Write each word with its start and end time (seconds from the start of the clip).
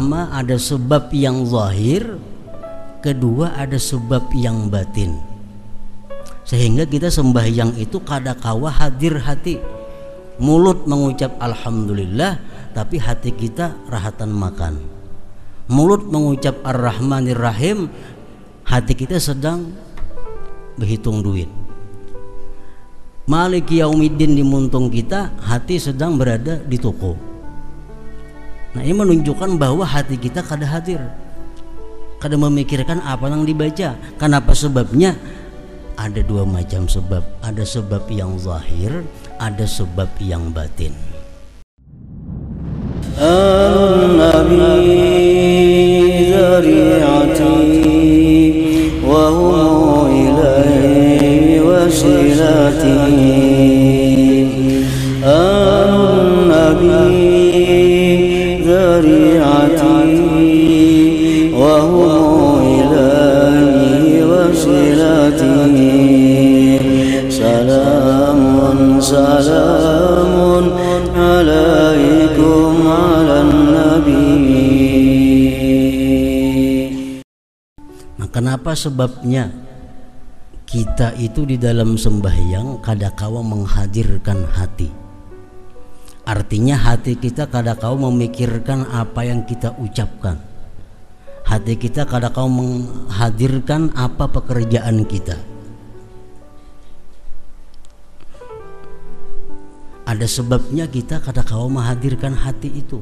Pertama 0.00 0.32
ada 0.32 0.56
sebab 0.56 1.12
yang 1.12 1.44
zahir, 1.44 2.16
kedua 3.04 3.52
ada 3.52 3.76
sebab 3.76 4.32
yang 4.32 4.72
batin. 4.72 5.20
Sehingga 6.48 6.88
kita 6.88 7.12
sembahyang 7.12 7.76
itu 7.76 8.00
kadakawa 8.00 8.72
hadir 8.80 9.20
hati. 9.20 9.60
Mulut 10.40 10.88
mengucap 10.88 11.36
alhamdulillah, 11.36 12.40
tapi 12.72 12.96
hati 12.96 13.28
kita 13.36 13.76
rahatan 13.92 14.32
makan. 14.32 14.80
Mulut 15.68 16.08
mengucap 16.08 16.56
ar-rahmanir 16.64 17.36
rahim, 17.36 17.92
hati 18.64 18.96
kita 18.96 19.20
sedang 19.20 19.68
berhitung 20.80 21.20
duit. 21.20 21.52
Malik 23.28 23.68
Yaumiddin 23.68 24.32
di 24.32 24.40
muntung 24.40 24.88
kita, 24.88 25.36
hati 25.44 25.76
sedang 25.76 26.16
berada 26.16 26.56
di 26.56 26.80
toko. 26.80 27.29
Nah 28.75 28.81
ini 28.83 28.95
menunjukkan 28.95 29.55
bahwa 29.55 29.87
hati 29.87 30.19
kita 30.19 30.43
kada 30.43 30.67
hadir 30.67 30.99
Kada 32.19 32.35
memikirkan 32.35 32.99
apa 32.99 33.31
yang 33.31 33.47
dibaca 33.47 33.95
Kenapa 34.19 34.51
sebabnya? 34.51 35.15
Ada 35.95 36.19
dua 36.27 36.43
macam 36.43 36.83
sebab 36.91 37.23
Ada 37.39 37.63
sebab 37.63 38.03
yang 38.11 38.35
zahir 38.35 39.07
Ada 39.39 39.63
sebab 39.63 40.11
yang 40.19 40.51
batin 40.51 40.91
النبي 43.95 44.91
ذريعتي 46.35 47.63
وهو 49.07 50.07
إليه 50.11 51.61
وسيلتي 51.61 53.38
سلام 69.09 69.09
سلام 69.09 70.35
عليكم 71.17 72.73
على 72.85 73.35
النبي 73.41 74.77
Nah 78.15 78.29
kenapa 78.29 78.77
sebabnya 78.77 79.49
kita 80.69 81.17
itu 81.17 81.49
di 81.49 81.57
dalam 81.57 81.97
sembahyang 81.97 82.77
kadakawa 82.85 83.41
menghadirkan 83.41 84.45
hati 84.53 84.93
Artinya 86.25 86.77
hati 86.77 87.17
kita 87.17 87.49
kadakawa 87.49 88.13
memikirkan 88.13 88.85
apa 88.93 89.25
yang 89.25 89.49
kita 89.49 89.73
ucapkan 89.81 90.37
Hati 91.45 91.73
kita 91.73 92.05
kadakawa 92.05 92.49
menghadirkan 92.49 93.89
apa 93.97 94.29
pekerjaan 94.29 95.09
kita 95.09 95.48
Ada 100.10 100.26
sebabnya 100.26 100.90
kita 100.90 101.22
kadakawa 101.22 101.70
menghadirkan 101.70 102.34
hati 102.34 102.82
itu. 102.82 102.98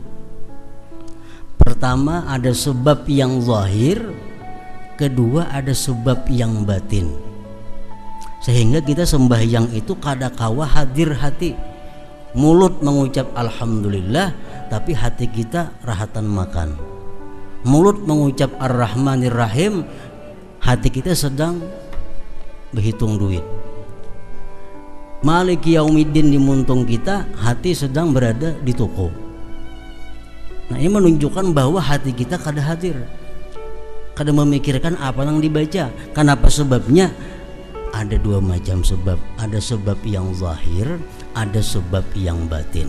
Pertama 1.57 2.29
ada 2.29 2.53
sebab 2.53 3.09
yang 3.09 3.41
zahir. 3.41 4.13
Kedua 5.01 5.49
ada 5.49 5.73
sebab 5.73 6.29
yang 6.29 6.69
batin. 6.69 7.09
Sehingga 8.45 8.85
kita 8.85 9.09
sembahyang 9.09 9.73
itu 9.73 9.97
kadakawa 9.97 10.69
hadir 10.69 11.17
hati. 11.17 11.57
Mulut 12.37 12.85
mengucap 12.85 13.33
alhamdulillah 13.33 14.37
tapi 14.69 14.93
hati 14.93 15.33
kita 15.33 15.81
rahatan 15.81 16.29
makan. 16.29 16.77
Mulut 17.65 18.05
mengucap 18.05 18.53
ar-rahmanir 18.61 19.33
rahim 19.33 19.89
hati 20.61 20.93
kita 20.93 21.17
sedang 21.17 21.65
berhitung 22.69 23.17
duit 23.17 23.43
Malik 25.19 25.67
Yaumiddin 25.67 26.31
di 26.31 26.39
muntung 26.39 26.87
kita 26.87 27.27
hati 27.35 27.75
sedang 27.75 28.15
berada 28.15 28.55
di 28.63 28.71
toko. 28.71 29.11
Nah 30.71 30.79
ini 30.79 30.87
menunjukkan 30.87 31.51
bahwa 31.51 31.83
hati 31.83 32.15
kita 32.15 32.39
kada 32.39 32.63
hadir. 32.63 32.95
Kada 34.15 34.31
memikirkan 34.31 34.95
apa 34.95 35.27
yang 35.27 35.43
dibaca. 35.43 35.91
Kenapa? 36.15 36.47
Sebabnya 36.47 37.11
ada 37.91 38.15
dua 38.15 38.39
macam 38.39 38.87
sebab. 38.87 39.19
Ada 39.43 39.59
sebab 39.59 39.99
yang 40.07 40.31
zahir 40.39 41.03
ada 41.35 41.59
sebab 41.59 42.07
yang 42.15 42.47
batin. 42.47 42.87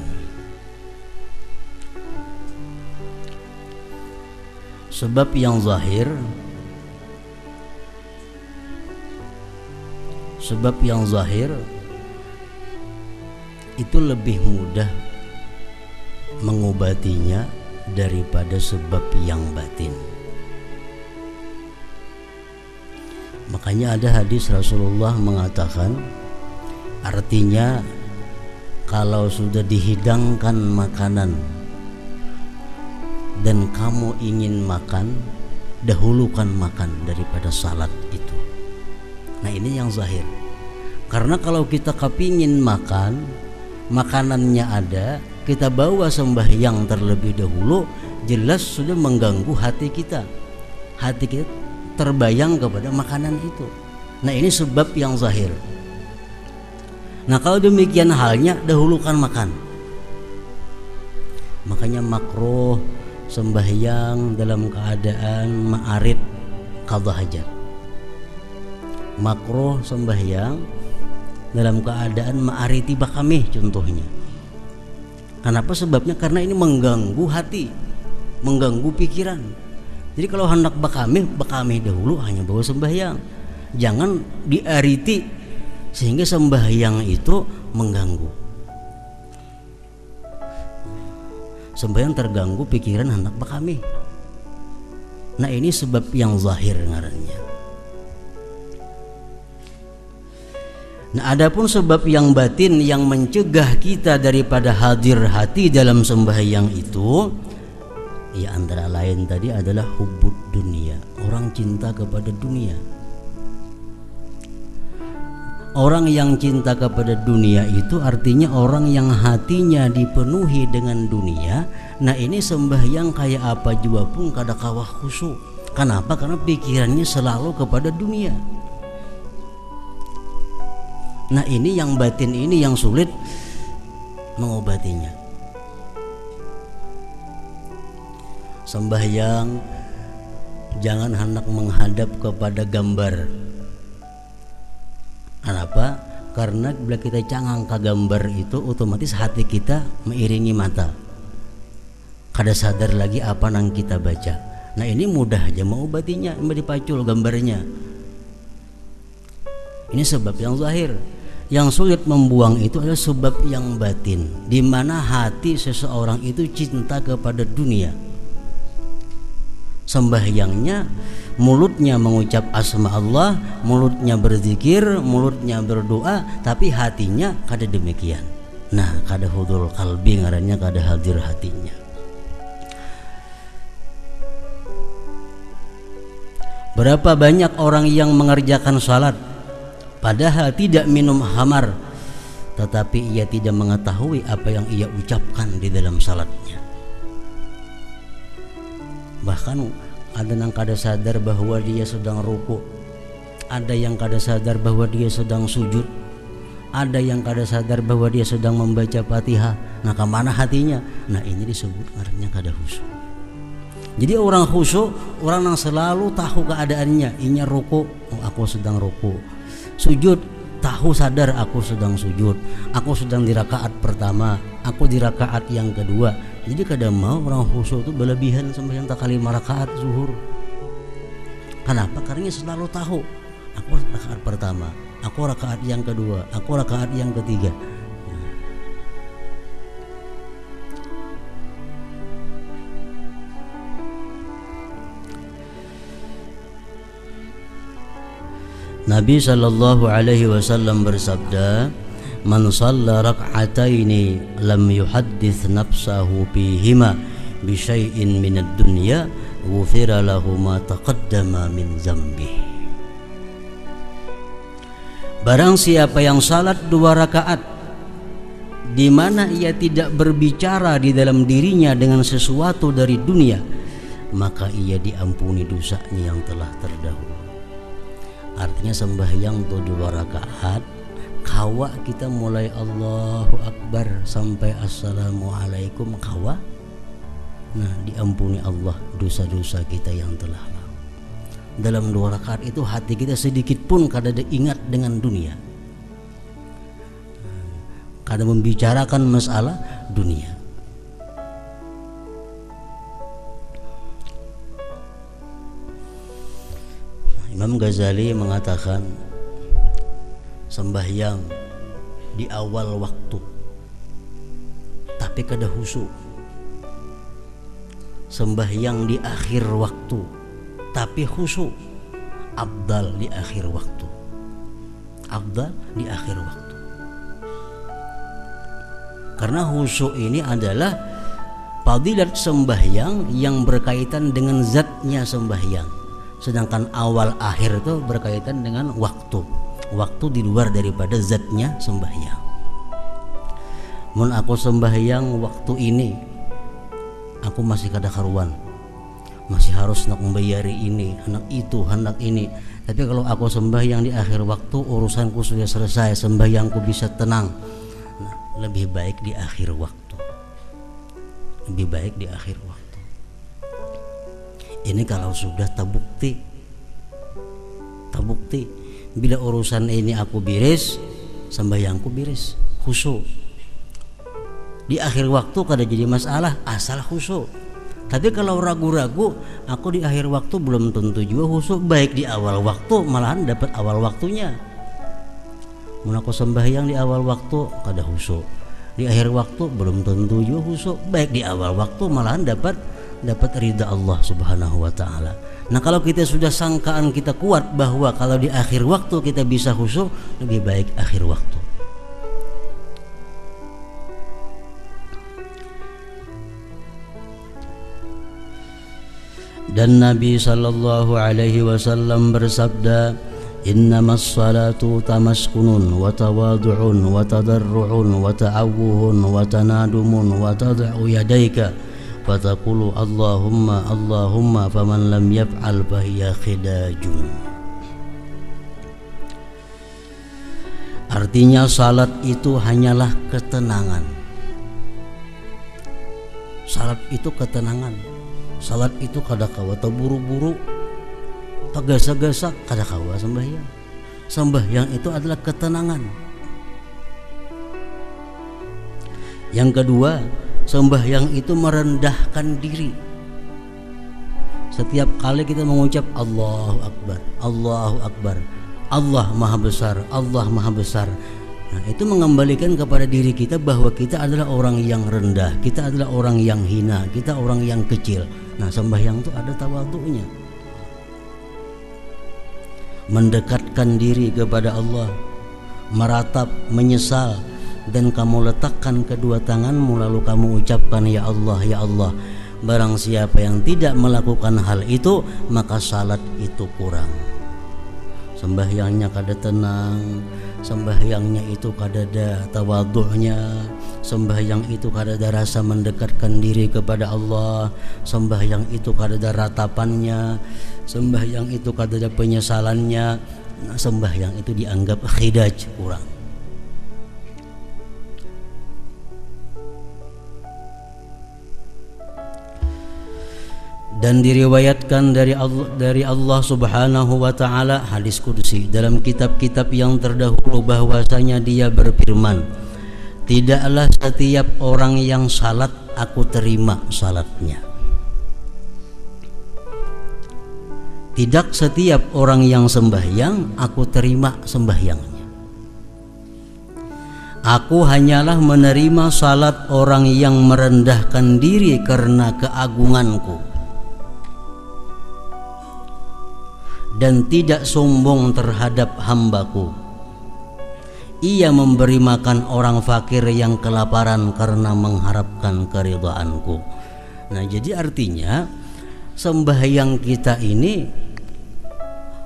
Sebab 4.93 5.33
yang 5.33 5.57
zahir 5.63 6.05
sebab 10.41 10.75
yang 10.81 11.05
zahir 11.05 11.53
itu 13.79 13.97
lebih 14.03 14.43
mudah 14.43 14.91
mengobatinya 16.43 17.47
daripada 17.95 18.59
sebab 18.59 19.01
yang 19.23 19.41
batin 19.55 19.95
Makanya 23.49 23.97
ada 23.97 24.21
hadis 24.21 24.53
Rasulullah 24.53 25.17
mengatakan 25.17 25.97
artinya 27.01 27.81
kalau 28.85 29.25
sudah 29.25 29.65
dihidangkan 29.65 30.53
makanan 30.53 31.33
dan 33.41 33.65
kamu 33.73 34.13
ingin 34.21 34.61
makan 34.61 35.17
dahulukan 35.81 36.45
makan 36.45 36.93
daripada 37.09 37.49
salat 37.49 37.89
itu. 38.13 38.37
Nah 39.41 39.49
ini 39.49 39.81
yang 39.81 39.89
zahir. 39.89 40.25
Karena 41.09 41.41
kalau 41.41 41.65
kita 41.65 41.89
kepingin 41.97 42.61
makan 42.61 43.25
makanannya 43.89 44.65
ada 44.65 45.07
kita 45.45 45.69
bawa 45.69 46.09
sembahyang 46.09 46.85
terlebih 46.85 47.33
dahulu 47.37 47.85
jelas 48.29 48.61
sudah 48.61 48.93
mengganggu 48.93 49.53
hati 49.57 49.89
kita 49.89 50.21
hati 50.99 51.25
kita 51.25 51.59
terbayang 51.99 52.55
kepada 52.55 52.87
makanan 52.87 53.35
itu. 53.43 53.67
Nah, 54.23 54.31
ini 54.31 54.47
sebab 54.47 54.95
yang 54.95 55.19
zahir. 55.19 55.51
Nah, 57.27 57.35
kalau 57.43 57.59
demikian 57.59 58.07
halnya 58.07 58.55
dahulukan 58.63 59.19
makan. 59.19 59.51
Makanya 61.67 61.99
makruh 61.99 62.79
sembahyang 63.27 64.39
dalam 64.39 64.71
keadaan 64.71 65.75
ma'arid 65.75 66.19
qadha 66.87 67.11
hajat. 67.19 67.47
Makruh 69.19 69.83
sembahyang 69.83 70.55
dalam 71.53 71.81
keadaan 71.81 72.45
ma'ariti 72.45 72.93
bakamih 72.93 73.49
contohnya. 73.49 74.05
Kenapa 75.39 75.71
sebabnya? 75.71 76.13
Karena 76.19 76.43
ini 76.43 76.51
mengganggu 76.51 77.25
hati, 77.31 77.71
mengganggu 78.43 78.89
pikiran. 78.93 79.41
Jadi 80.19 80.27
kalau 80.27 80.45
hendak 80.51 80.75
bakamih, 80.75 81.23
bakamih 81.39 81.79
dahulu 81.79 82.19
hanya 82.19 82.43
bawa 82.43 82.59
sembahyang. 82.59 83.17
Jangan 83.79 84.19
diariti 84.49 85.23
sehingga 85.95 86.27
sembahyang 86.27 87.05
itu 87.07 87.45
mengganggu. 87.71 88.29
Sembahyang 91.79 92.11
terganggu 92.11 92.67
pikiran 92.67 93.07
hendak 93.07 93.31
bakamih. 93.39 93.79
Nah 95.39 95.47
ini 95.47 95.71
sebab 95.71 96.11
yang 96.11 96.35
zahir 96.35 96.75
ngarannya. 96.75 97.39
Nah 101.09 101.33
adapun 101.33 101.65
sebab 101.65 102.05
yang 102.05 102.37
batin 102.37 102.77
yang 102.77 103.01
mencegah 103.09 103.81
kita 103.81 104.21
daripada 104.21 104.69
hadir 104.69 105.17
hati 105.25 105.65
dalam 105.73 106.05
sembahyang 106.05 106.69
itu 106.69 107.33
ya 108.37 108.53
antara 108.53 108.85
lain 108.85 109.25
tadi 109.25 109.49
adalah 109.49 109.89
hubud 109.97 110.53
dunia 110.53 110.93
orang 111.25 111.49
cinta 111.49 111.89
kepada 111.89 112.29
dunia. 112.29 112.77
Orang 115.73 116.05
yang 116.05 116.37
cinta 116.37 116.77
kepada 116.77 117.17
dunia 117.25 117.65
itu 117.65 117.97
artinya 118.01 118.49
orang 118.53 118.89
yang 118.89 119.09
hatinya 119.09 119.89
dipenuhi 119.89 120.69
dengan 120.69 121.09
dunia. 121.09 121.65
Nah 122.05 122.13
ini 122.13 122.37
sembahyang 122.37 123.13
kayak 123.17 123.41
apa? 123.57 123.77
Juga 123.81 124.05
pun 124.05 124.29
kada 124.29 124.53
kawah 124.53 124.85
khusyuk. 124.85 125.37
Kenapa? 125.73 126.17
Karena 126.17 126.37
pikirannya 126.37 127.05
selalu 127.05 127.53
kepada 127.57 127.89
dunia 127.93 128.58
nah 131.29 131.45
ini 131.45 131.77
yang 131.77 131.93
batin 131.93 132.33
ini 132.33 132.61
yang 132.61 132.73
sulit 132.73 133.09
mengobatinya. 134.39 135.11
Sembahyang 138.69 139.59
jangan 140.79 141.11
hendak 141.13 141.45
menghadap 141.49 142.09
kepada 142.21 142.63
gambar. 142.63 143.25
Kenapa 145.41 145.97
karena 146.37 146.71
bila 146.71 146.95
kita 147.01 147.25
cangang 147.25 147.65
ke 147.65 147.77
gambar 147.81 148.23
itu 148.31 148.57
otomatis 148.61 149.11
hati 149.17 149.43
kita 149.43 149.83
mengiringi 150.05 150.53
mata. 150.53 150.93
Kada 152.29 152.53
sadar 152.55 152.95
lagi 152.95 153.19
apa 153.19 153.51
yang 153.51 153.73
kita 153.73 153.99
baca. 153.99 154.37
Nah 154.77 154.85
ini 154.85 155.09
mudah 155.09 155.49
aja 155.49 155.65
mau 155.65 155.89
batinya 155.89 156.37
mau 156.39 156.53
dipacul 156.53 157.03
gambarnya. 157.03 157.65
Ini 159.89 160.03
sebab 160.05 160.37
yang 160.37 160.53
zahir 160.55 160.93
yang 161.49 161.73
sulit 161.73 162.05
membuang 162.05 162.61
itu 162.61 162.77
adalah 162.77 162.97
sebab 162.97 163.41
yang 163.49 163.81
batin 163.81 164.29
di 164.45 164.61
mana 164.61 165.01
hati 165.01 165.57
seseorang 165.57 166.21
itu 166.21 166.45
cinta 166.53 167.01
kepada 167.01 167.41
dunia. 167.41 167.89
Sembahyangnya 169.89 170.85
mulutnya 171.41 171.97
mengucap 171.97 172.45
asma 172.53 172.93
Allah 172.93 173.41
mulutnya 173.65 174.13
berzikir 174.21 175.01
mulutnya 175.01 175.65
berdoa 175.65 176.45
tapi 176.45 176.69
hatinya 176.69 177.33
kada 177.49 177.65
demikian. 177.65 178.21
Nah 178.69 179.01
kada 179.09 179.25
hudul 179.25 179.73
kalbi 179.73 180.21
ngarannya 180.21 180.53
kada 180.61 180.81
hadir 180.85 181.17
hatinya. 181.17 181.73
Berapa 186.77 187.17
banyak 187.17 187.57
orang 187.57 187.89
yang 187.89 188.13
mengerjakan 188.13 188.77
salat 188.77 189.17
padahal 189.99 190.51
tidak 190.55 190.87
minum 190.87 191.19
hamar 191.21 191.75
tetapi 192.59 193.15
ia 193.15 193.23
tidak 193.23 193.55
mengetahui 193.55 194.19
apa 194.27 194.51
yang 194.51 194.67
ia 194.67 194.91
ucapkan 194.91 195.47
di 195.63 195.71
dalam 195.71 195.95
salatnya. 195.95 196.59
Bahkan 199.23 199.57
ada 200.19 200.35
yang 200.35 200.51
kada 200.51 200.75
sadar 200.75 201.23
bahwa 201.23 201.55
dia 201.63 201.87
sedang 201.87 202.19
ruku, 202.19 202.59
ada 203.47 203.71
yang 203.71 203.95
kada 203.95 204.19
sadar 204.19 204.59
bahwa 204.59 204.83
dia 204.91 205.07
sedang 205.07 205.47
sujud, 205.47 205.87
ada 206.75 206.99
yang 206.99 207.23
kada 207.23 207.47
sadar 207.47 207.79
bahwa 207.79 208.11
dia 208.11 208.27
sedang 208.27 208.59
membaca 208.59 208.99
Fatihah. 209.07 209.55
Nah, 209.79 209.95
ke 209.95 210.03
mana 210.03 210.27
hatinya? 210.35 210.83
Nah, 211.07 211.23
ini 211.23 211.47
disebut 211.47 211.95
karena 211.95 212.27
kada 212.27 212.51
khusyuk. 212.51 212.83
Jadi 213.95 214.19
orang 214.19 214.43
khusyuk, 214.43 214.91
orang 215.23 215.47
yang 215.47 215.55
selalu 215.55 216.11
tahu 216.11 216.43
keadaannya. 216.43 217.23
Inya 217.23 217.47
ruku, 217.47 217.87
oh, 217.87 218.19
aku 218.27 218.43
sedang 218.43 218.75
ruku. 218.75 219.38
Sujud, 219.79 220.19
tahu 220.59 220.91
sadar 220.91 221.31
aku 221.39 221.63
sedang 221.63 221.95
sujud. 221.95 222.35
Aku 222.75 222.91
sedang 222.91 223.23
di 223.23 223.31
rakaat 223.31 223.71
pertama, 223.79 224.35
aku 224.67 224.91
di 224.91 224.99
rakaat 224.99 225.47
yang 225.47 225.71
kedua. 225.71 226.11
Jadi 226.43 226.67
kadang 226.67 226.99
mau 226.99 227.23
orang 227.23 227.47
khusyuk 227.47 227.87
itu 227.87 227.95
berlebihan 227.95 228.51
sampai 228.51 228.75
yang 228.75 228.91
tak 228.91 228.99
kali 228.99 229.15
rakaat 229.15 229.71
zuhur. 229.79 230.11
Kenapa? 231.63 232.03
Karena 232.03 232.27
selalu 232.27 232.67
tahu 232.67 232.99
aku 233.55 233.79
rakaat 233.79 234.19
pertama, 234.19 234.67
aku 234.99 235.31
rakaat 235.31 235.63
yang 235.63 235.79
kedua, 235.79 236.27
aku 236.35 236.59
rakaat 236.59 236.91
yang 236.91 237.15
ketiga. 237.15 237.55
Nabi 248.89 249.21
Shallallahu 249.21 249.85
Alaihi 249.85 250.25
Wasallam 250.25 250.81
bersabda, 250.81 251.69
"Man 252.25 252.49
shalla 252.49 253.05
rak'ataini 253.05 254.17
lam 254.41 254.65
yuhaddits 254.65 255.45
nafsahu 255.45 256.25
bihima 256.33 256.97
bi 257.45 257.53
syai'in 257.53 258.17
min 258.17 258.41
ad-dunya 258.41 259.05
ghufira 259.45 260.01
lahu 260.01 260.33
ma 260.41 260.57
taqaddama 260.57 261.53
min 261.53 261.77
zambi." 261.77 262.33
Barang 265.21 265.53
siapa 265.53 266.01
yang 266.01 266.17
salat 266.17 266.57
dua 266.73 266.97
rakaat 266.97 267.45
di 268.73 268.89
mana 268.89 269.29
ia 269.29 269.53
tidak 269.53 269.93
berbicara 269.93 270.81
di 270.81 270.97
dalam 270.97 271.29
dirinya 271.29 271.77
dengan 271.77 272.01
sesuatu 272.01 272.73
dari 272.73 272.97
dunia, 272.97 273.37
maka 274.17 274.49
ia 274.49 274.81
diampuni 274.81 275.45
dosanya 275.45 276.09
yang 276.09 276.25
telah 276.25 276.49
terdahulu 276.57 277.28
artinya 278.37 278.73
sembahyang 278.73 279.47
tuh 279.49 279.61
dua 279.63 279.93
rakaat. 279.93 280.61
Kawa 281.25 281.69
kita 281.85 282.09
mulai 282.09 282.49
Allahu 282.53 283.37
Akbar 283.43 283.85
sampai 284.07 284.55
Assalamualaikum. 284.59 285.93
Kawa 285.99 286.37
nah 287.49 287.73
diampuni 287.81 288.37
Allah 288.45 288.77
dosa-dosa 289.01 289.65
kita 289.65 289.89
yang 289.89 290.13
telah 290.21 290.37
lalu. 290.37 290.69
Dalam 291.59 291.89
dua 291.89 292.15
rakaat 292.17 292.45
itu 292.45 292.61
hati 292.61 292.93
kita 292.95 293.17
sedikit 293.17 293.57
pun 293.65 293.89
kada 293.89 294.13
ada 294.13 294.23
ingat 294.29 294.57
dengan 294.69 294.97
dunia. 294.97 295.33
Kada 298.05 298.25
membicarakan 298.25 299.05
masalah 299.05 299.57
dunia 299.93 300.38
Imam 307.39 307.55
Ghazali 307.55 308.11
mengatakan 308.11 308.83
sembahyang 310.51 311.23
di 312.19 312.27
awal 312.27 312.75
waktu 312.75 313.15
tapi 314.99 315.23
kada 315.23 315.47
husu 315.47 315.87
sembahyang 318.11 318.91
di 318.91 318.99
akhir 318.99 319.47
waktu 319.55 320.03
tapi 320.75 321.07
husu 321.07 321.47
abdal 322.35 322.99
di 322.99 323.07
akhir 323.07 323.47
waktu 323.47 323.87
abdal 325.07 325.55
di 325.79 325.87
akhir 325.87 326.19
waktu. 326.19 326.55
Karena 329.15 329.47
husu 329.47 329.95
ini 329.95 330.19
adalah 330.19 330.75
fadilat 331.63 332.19
sembahyang 332.19 333.07
yang 333.15 333.47
berkaitan 333.47 334.11
dengan 334.11 334.43
zatnya 334.43 335.07
sembahyang 335.07 335.78
sedangkan 336.19 336.67
awal 336.75 337.15
akhir 337.17 337.63
itu 337.63 337.79
berkaitan 337.83 338.43
dengan 338.43 338.75
waktu. 338.75 339.23
Waktu 339.71 340.05
di 340.19 340.21
luar 340.25 340.51
daripada 340.51 340.99
zatnya 340.99 341.55
sembahyang. 341.61 342.21
Mun 343.95 344.13
aku 344.13 344.33
sembahyang 344.37 345.17
waktu 345.21 345.53
ini 345.57 345.89
aku 347.23 347.41
masih 347.41 347.71
kada 347.73 347.89
karuan. 347.89 348.33
Masih 349.29 349.53
harus 349.53 349.85
nak 349.85 350.01
membayari 350.01 350.53
ini 350.53 350.97
anak 351.05 351.25
itu 351.29 351.61
anak 351.69 352.01
ini. 352.01 352.25
Tapi 352.65 352.81
kalau 352.85 353.05
aku 353.05 353.29
sembahyang 353.29 353.85
di 353.85 353.91
akhir 353.93 354.25
waktu 354.25 354.57
urusanku 354.57 355.21
sudah 355.21 355.45
selesai 355.45 355.97
sembahyangku 355.97 356.57
bisa 356.65 356.89
tenang. 356.97 357.29
Nah, 358.01 358.13
lebih 358.41 358.73
baik 358.73 359.05
di 359.05 359.13
akhir 359.13 359.53
waktu. 359.53 359.95
Lebih 361.49 361.65
baik 361.69 361.93
di 361.97 362.09
akhir 362.09 362.41
waktu 362.45 362.68
ini 364.67 364.83
kalau 364.83 365.15
sudah 365.15 365.47
terbukti. 365.55 366.19
Terbukti. 367.93 368.41
Bila 368.97 369.21
urusan 369.21 369.69
ini 369.69 369.95
aku 369.95 370.19
biris 370.19 370.81
sembahyangku 371.29 371.87
biris. 371.87 372.35
Khusyuk. 372.65 373.05
Di 374.69 374.77
akhir 374.77 375.09
waktu 375.09 375.39
kada 375.47 375.63
jadi 375.65 375.85
masalah 375.89 376.37
asal 376.45 376.83
khusyuk. 376.83 377.25
Tapi 377.89 378.13
kalau 378.13 378.37
ragu-ragu 378.37 379.17
aku 379.49 379.73
di 379.73 379.81
akhir 379.81 380.05
waktu 380.05 380.37
belum 380.37 380.69
tentu 380.69 381.01
juga 381.01 381.25
khusyuk. 381.25 381.65
Baik 381.65 381.97
di 381.97 382.03
awal 382.05 382.43
waktu 382.45 382.75
malahan 382.85 383.25
dapat 383.25 383.49
awal 383.57 383.81
waktunya. 383.81 384.37
Mun 385.87 385.95
aku 385.95 386.11
sembahyang 386.11 386.69
di 386.69 386.75
awal 386.75 387.01
waktu 387.01 387.49
kada 387.65 387.81
khusyuk. 387.81 388.21
Di 388.77 388.85
akhir 388.85 389.09
waktu 389.09 389.43
belum 389.47 389.81
tentu 389.81 390.21
juga 390.21 390.45
khusyuk. 390.45 390.77
Baik 390.91 391.17
di 391.17 391.25
awal 391.25 391.57
waktu 391.57 391.83
malahan 391.89 392.27
dapat 392.27 392.53
dapat 393.03 393.31
ridha 393.39 393.67
Allah 393.67 393.99
Subhanahu 394.03 394.67
wa 394.67 394.71
taala. 394.71 395.15
Nah, 395.49 395.57
kalau 395.57 395.81
kita 395.81 396.05
sudah 396.05 396.29
sangkaan 396.29 396.93
kita 396.93 397.17
kuat 397.17 397.57
bahwa 397.57 397.89
kalau 397.97 398.21
di 398.21 398.29
akhir 398.29 398.61
waktu 398.61 399.01
kita 399.01 399.25
bisa 399.25 399.49
khusyuk, 399.55 399.89
lebih 400.21 400.45
baik 400.45 400.67
akhir 400.77 401.01
waktu. 401.09 401.37
Dan 409.49 409.81
Nabi 409.81 410.21
sallallahu 410.21 410.93
alaihi 410.93 411.41
wasallam 411.41 412.13
bersabda, 412.13 412.93
"Innamas 413.49 414.13
salatu 414.13 414.77
tamaskunun 414.85 415.73
wa 415.73 415.89
tawadu'un 415.89 416.77
wa 416.85 417.01
tadarru'un 417.01 417.89
wa 417.89 418.13
ta'awuhun 418.13 419.01
wa 422.09 422.17
tanadumun 422.17 422.73
wa 422.73 422.73
tad'u 422.73 422.73
yadayka" 422.73 422.73
fataqulu 422.73 422.73
Allahumma 422.73 423.57
Allahumma 423.69 424.43
faman 424.49 424.81
lam 424.89 425.05
yaf'al 425.13 425.61
fahiya 425.61 426.17
khidajun 426.17 427.05
Artinya 430.89 431.45
salat 431.45 431.87
itu 432.01 432.33
hanyalah 432.41 432.89
ketenangan. 433.13 433.85
Salat 436.49 436.81
itu 436.89 437.13
ketenangan. 437.13 437.77
Salat 438.41 438.73
itu 438.81 438.97
kada 439.05 439.29
kawa 439.29 439.53
terburu-buru 439.61 440.33
Tegasa-gasa 441.53 442.33
kada 442.49 442.65
kawa 442.65 442.97
sembahyang. 442.97 443.47
Sembahyang 444.09 444.69
itu 444.73 444.89
adalah 444.89 445.17
ketenangan. 445.21 445.81
Yang 449.29 449.61
kedua 449.61 450.01
sembahyang 450.49 451.13
itu 451.13 451.37
merendahkan 451.37 452.41
diri 452.41 452.73
setiap 454.49 454.89
kali 454.97 455.21
kita 455.21 455.45
mengucap 455.45 455.85
Allahu 455.93 456.57
Akbar 456.65 456.97
Allahu 457.21 457.77
Akbar 457.85 458.17
Allah 458.73 459.05
Maha 459.13 459.37
Besar 459.37 459.75
Allah 459.93 460.25
Maha 460.25 460.49
Besar 460.49 460.89
Nah, 461.49 461.65
itu 461.65 461.81
mengembalikan 461.81 462.53
kepada 462.53 462.85
diri 462.85 463.09
kita 463.09 463.41
bahwa 463.41 463.73
kita 463.73 463.97
adalah 464.05 464.29
orang 464.29 464.61
yang 464.61 464.85
rendah, 464.85 465.33
kita 465.41 465.73
adalah 465.73 465.89
orang 465.89 466.21
yang 466.21 466.45
hina, 466.45 466.85
kita 466.93 467.17
orang 467.17 467.41
yang 467.41 467.65
kecil. 467.65 468.05
Nah, 468.37 468.53
sembahyang 468.53 469.01
itu 469.01 469.09
ada 469.17 469.33
tawaduknya. 469.33 470.05
Mendekatkan 472.93 473.81
diri 473.81 474.13
kepada 474.13 474.53
Allah, 474.53 474.93
meratap, 475.73 476.29
menyesal, 476.53 477.17
dan 477.69 477.93
kamu 477.93 478.33
letakkan 478.33 478.81
kedua 478.83 479.21
tanganmu 479.21 479.79
lalu 479.79 480.01
kamu 480.01 480.41
ucapkan 480.43 480.83
ya 480.89 481.05
Allah 481.05 481.39
ya 481.45 481.61
Allah 481.63 481.93
Barang 482.39 482.79
siapa 482.79 483.19
yang 483.19 483.43
tidak 483.43 483.75
melakukan 483.75 484.39
hal 484.39 484.63
itu 484.63 485.03
maka 485.27 485.59
salat 485.59 485.99
itu 486.23 486.47
kurang. 486.55 486.87
Sembahyangnya 488.19 488.91
kada 488.91 489.15
tenang 489.15 490.03
Sembahyangnya 490.43 491.23
itu 491.31 491.55
kada 491.55 491.87
ada 491.87 492.27
tawaduknya 492.35 493.15
Sembahyang 493.79 494.43
itu 494.51 494.67
kada 494.67 494.99
ada 494.99 495.23
rasa 495.23 495.39
mendekatkan 495.39 496.19
diri 496.19 496.51
kepada 496.51 496.91
Allah 496.91 497.47
Sembahyang 497.87 498.43
itu 498.51 498.75
kada 498.75 498.99
ada 498.99 499.15
ratapannya 499.15 500.19
Sembahyang 500.67 501.31
itu 501.31 501.55
kada 501.55 501.79
ada 501.79 501.87
penyesalannya 501.87 502.99
Sembahyang 503.55 504.11
itu 504.19 504.35
dianggap 504.35 504.83
khidaj 504.83 505.47
kurang 505.55 505.98
dan 513.79 514.03
diriwayatkan 514.03 514.91
dari 514.91 515.15
Allah, 515.15 515.47
dari 515.55 515.87
Allah 515.87 516.19
Subhanahu 516.19 516.99
wa 516.99 517.15
taala 517.15 517.63
hadis 517.63 518.03
kursi 518.03 518.51
dalam 518.51 518.83
kitab-kitab 518.83 519.47
yang 519.55 519.79
terdahulu 519.79 520.43
bahwasanya 520.43 521.23
dia 521.23 521.47
berfirman 521.47 522.27
tidaklah 523.07 523.71
setiap 523.71 524.27
orang 524.43 524.75
yang 524.75 525.07
salat 525.07 525.49
aku 525.79 526.03
terima 526.11 526.59
salatnya. 526.67 527.39
Tidak 530.99 531.31
setiap 531.31 531.95
orang 531.95 532.27
yang 532.27 532.51
sembahyang 532.51 533.39
aku 533.39 533.63
terima 533.71 534.19
sembahyangnya. 534.27 535.07
Aku 537.23 537.63
hanyalah 537.63 538.19
menerima 538.19 538.91
salat 538.91 539.47
orang 539.47 539.87
yang 539.87 540.19
merendahkan 540.27 541.23
diri 541.23 541.63
karena 541.63 542.11
keagunganku 542.19 543.28
dan 546.79 547.11
tidak 547.11 547.43
sombong 547.43 548.15
terhadap 548.15 548.79
hambaku. 548.79 549.51
Ia 551.03 551.31
memberi 551.31 551.79
makan 551.79 552.27
orang 552.27 552.63
fakir 552.63 553.03
yang 553.11 553.39
kelaparan 553.39 554.15
karena 554.15 554.55
mengharapkan 554.55 555.47
keridhaanku. 555.51 556.39
Nah 557.11 557.23
jadi 557.27 557.59
artinya 557.59 558.27
sembahyang 558.95 559.79
kita 559.79 560.19
ini 560.23 560.67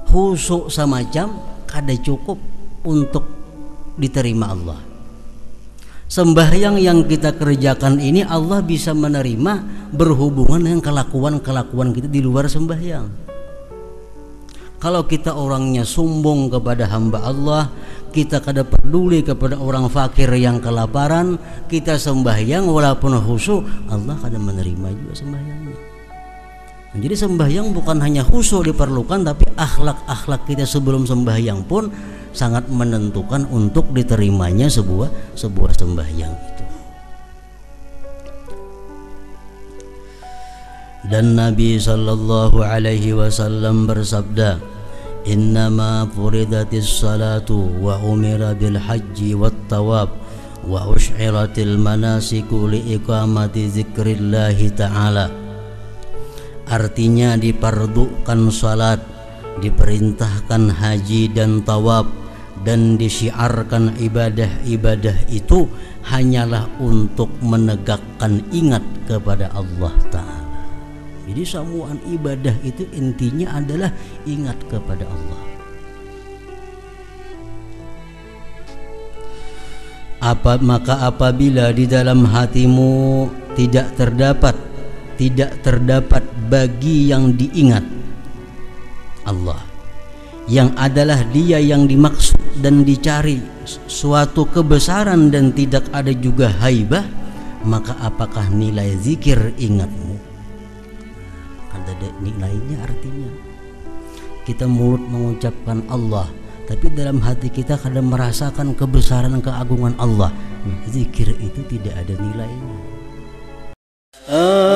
husuk 0.09 0.69
semacam 0.69 1.27
kada 1.69 1.93
cukup 2.01 2.37
untuk 2.85 3.25
diterima 3.97 4.45
Allah. 4.53 4.81
Sembahyang 6.05 6.77
yang 6.77 7.09
kita 7.09 7.33
kerjakan 7.33 7.97
ini 7.97 8.21
Allah 8.21 8.61
bisa 8.61 8.93
menerima 8.93 9.53
berhubungan 9.89 10.61
dengan 10.61 10.81
kelakuan-kelakuan 10.85 11.89
kita 11.89 12.05
di 12.05 12.21
luar 12.21 12.45
sembahyang 12.45 13.32
kalau 14.83 15.07
kita 15.07 15.31
orangnya 15.31 15.87
sombong 15.87 16.51
kepada 16.51 16.91
hamba 16.91 17.23
Allah 17.23 17.71
kita 18.11 18.43
kada 18.43 18.67
peduli 18.67 19.23
kepada 19.23 19.55
orang 19.55 19.87
fakir 19.87 20.27
yang 20.35 20.59
kelaparan 20.59 21.39
kita 21.71 21.95
sembahyang 21.95 22.67
walaupun 22.67 23.15
khusyuk 23.15 23.63
Allah 23.87 24.19
kada 24.19 24.35
menerima 24.35 24.91
juga 24.91 25.13
sembahyangnya. 25.15 25.77
Jadi 26.93 27.15
sembahyang 27.15 27.73
bukan 27.73 27.97
hanya 28.03 28.21
khusyuk 28.27 28.69
diperlukan 28.69 29.23
tapi 29.23 29.47
akhlak-akhlak 29.55 30.43
kita 30.45 30.67
sebelum 30.67 31.07
sembahyang 31.07 31.63
pun 31.63 31.87
sangat 32.35 32.67
menentukan 32.67 33.47
untuk 33.49 33.87
diterimanya 33.95 34.67
sebuah 34.67 35.33
sebuah 35.33 35.71
sembahyang 35.73 36.33
itu. 36.35 36.63
Dan 41.07 41.33
Nabi 41.33 41.81
sallallahu 41.81 42.61
alaihi 42.61 43.15
wasallam 43.17 43.89
bersabda 43.89 44.72
إنما 45.28 46.08
فرضت 46.16 46.72
الصلاة 46.74 47.50
وأمر 47.84 48.40
بالحج 48.60 49.18
والطواف 49.34 50.08
وأشعرت 50.68 51.56
المناسك 51.58 52.50
لإقامة 52.52 53.56
ذكر 53.56 54.06
الله 54.06 54.58
تعالى 54.76 55.26
Artinya 56.68 57.32
diperdukan 57.40 58.52
salat, 58.52 59.00
diperintahkan 59.64 60.68
haji 60.68 61.32
dan 61.32 61.64
tawaf 61.64 62.04
dan 62.60 63.00
disiarkan 63.00 63.96
ibadah-ibadah 63.96 65.32
itu 65.32 65.64
hanyalah 66.04 66.68
untuk 66.76 67.32
menegakkan 67.40 68.44
ingat 68.52 68.84
kepada 69.08 69.48
Allah 69.56 69.96
Ta'ala 70.12 70.41
jadi 71.23 71.43
semua 71.47 71.95
ibadah 72.09 72.55
itu 72.67 72.83
intinya 72.91 73.55
adalah 73.59 73.91
ingat 74.27 74.59
kepada 74.67 75.07
Allah. 75.07 75.41
Apa 80.23 80.55
maka 80.63 81.03
apabila 81.03 81.75
di 81.75 81.83
dalam 81.83 82.23
hatimu 82.23 83.27
tidak 83.59 83.91
terdapat 83.99 84.55
tidak 85.19 85.61
terdapat 85.61 86.23
bagi 86.49 87.11
yang 87.11 87.37
diingat 87.37 87.85
Allah 89.23 89.61
yang 90.49 90.75
adalah 90.75 91.23
dia 91.31 91.61
yang 91.61 91.87
dimaksud 91.87 92.35
dan 92.59 92.83
dicari 92.83 93.39
suatu 93.87 94.43
kebesaran 94.49 95.31
dan 95.31 95.55
tidak 95.55 95.87
ada 95.95 96.11
juga 96.11 96.51
haibah 96.59 97.05
maka 97.63 97.95
apakah 98.03 98.51
nilai 98.51 98.99
zikir 98.99 99.55
ingatmu 99.55 100.12
ada 102.03 102.11
nilainya 102.19 102.77
artinya 102.83 103.31
kita 104.43 104.67
mulut 104.67 104.99
mengucapkan 105.07 105.79
Allah 105.87 106.27
tapi 106.67 106.91
dalam 106.91 107.23
hati 107.23 107.47
kita 107.47 107.79
kadang 107.79 108.11
merasakan 108.11 108.75
kebesaran 108.75 109.39
keagungan 109.39 109.95
Allah 109.95 110.35
zikir 110.91 111.31
itu 111.39 111.63
tidak 111.71 111.95
ada 112.03 112.13
nilainya 112.19 112.75
uh. 114.27 114.72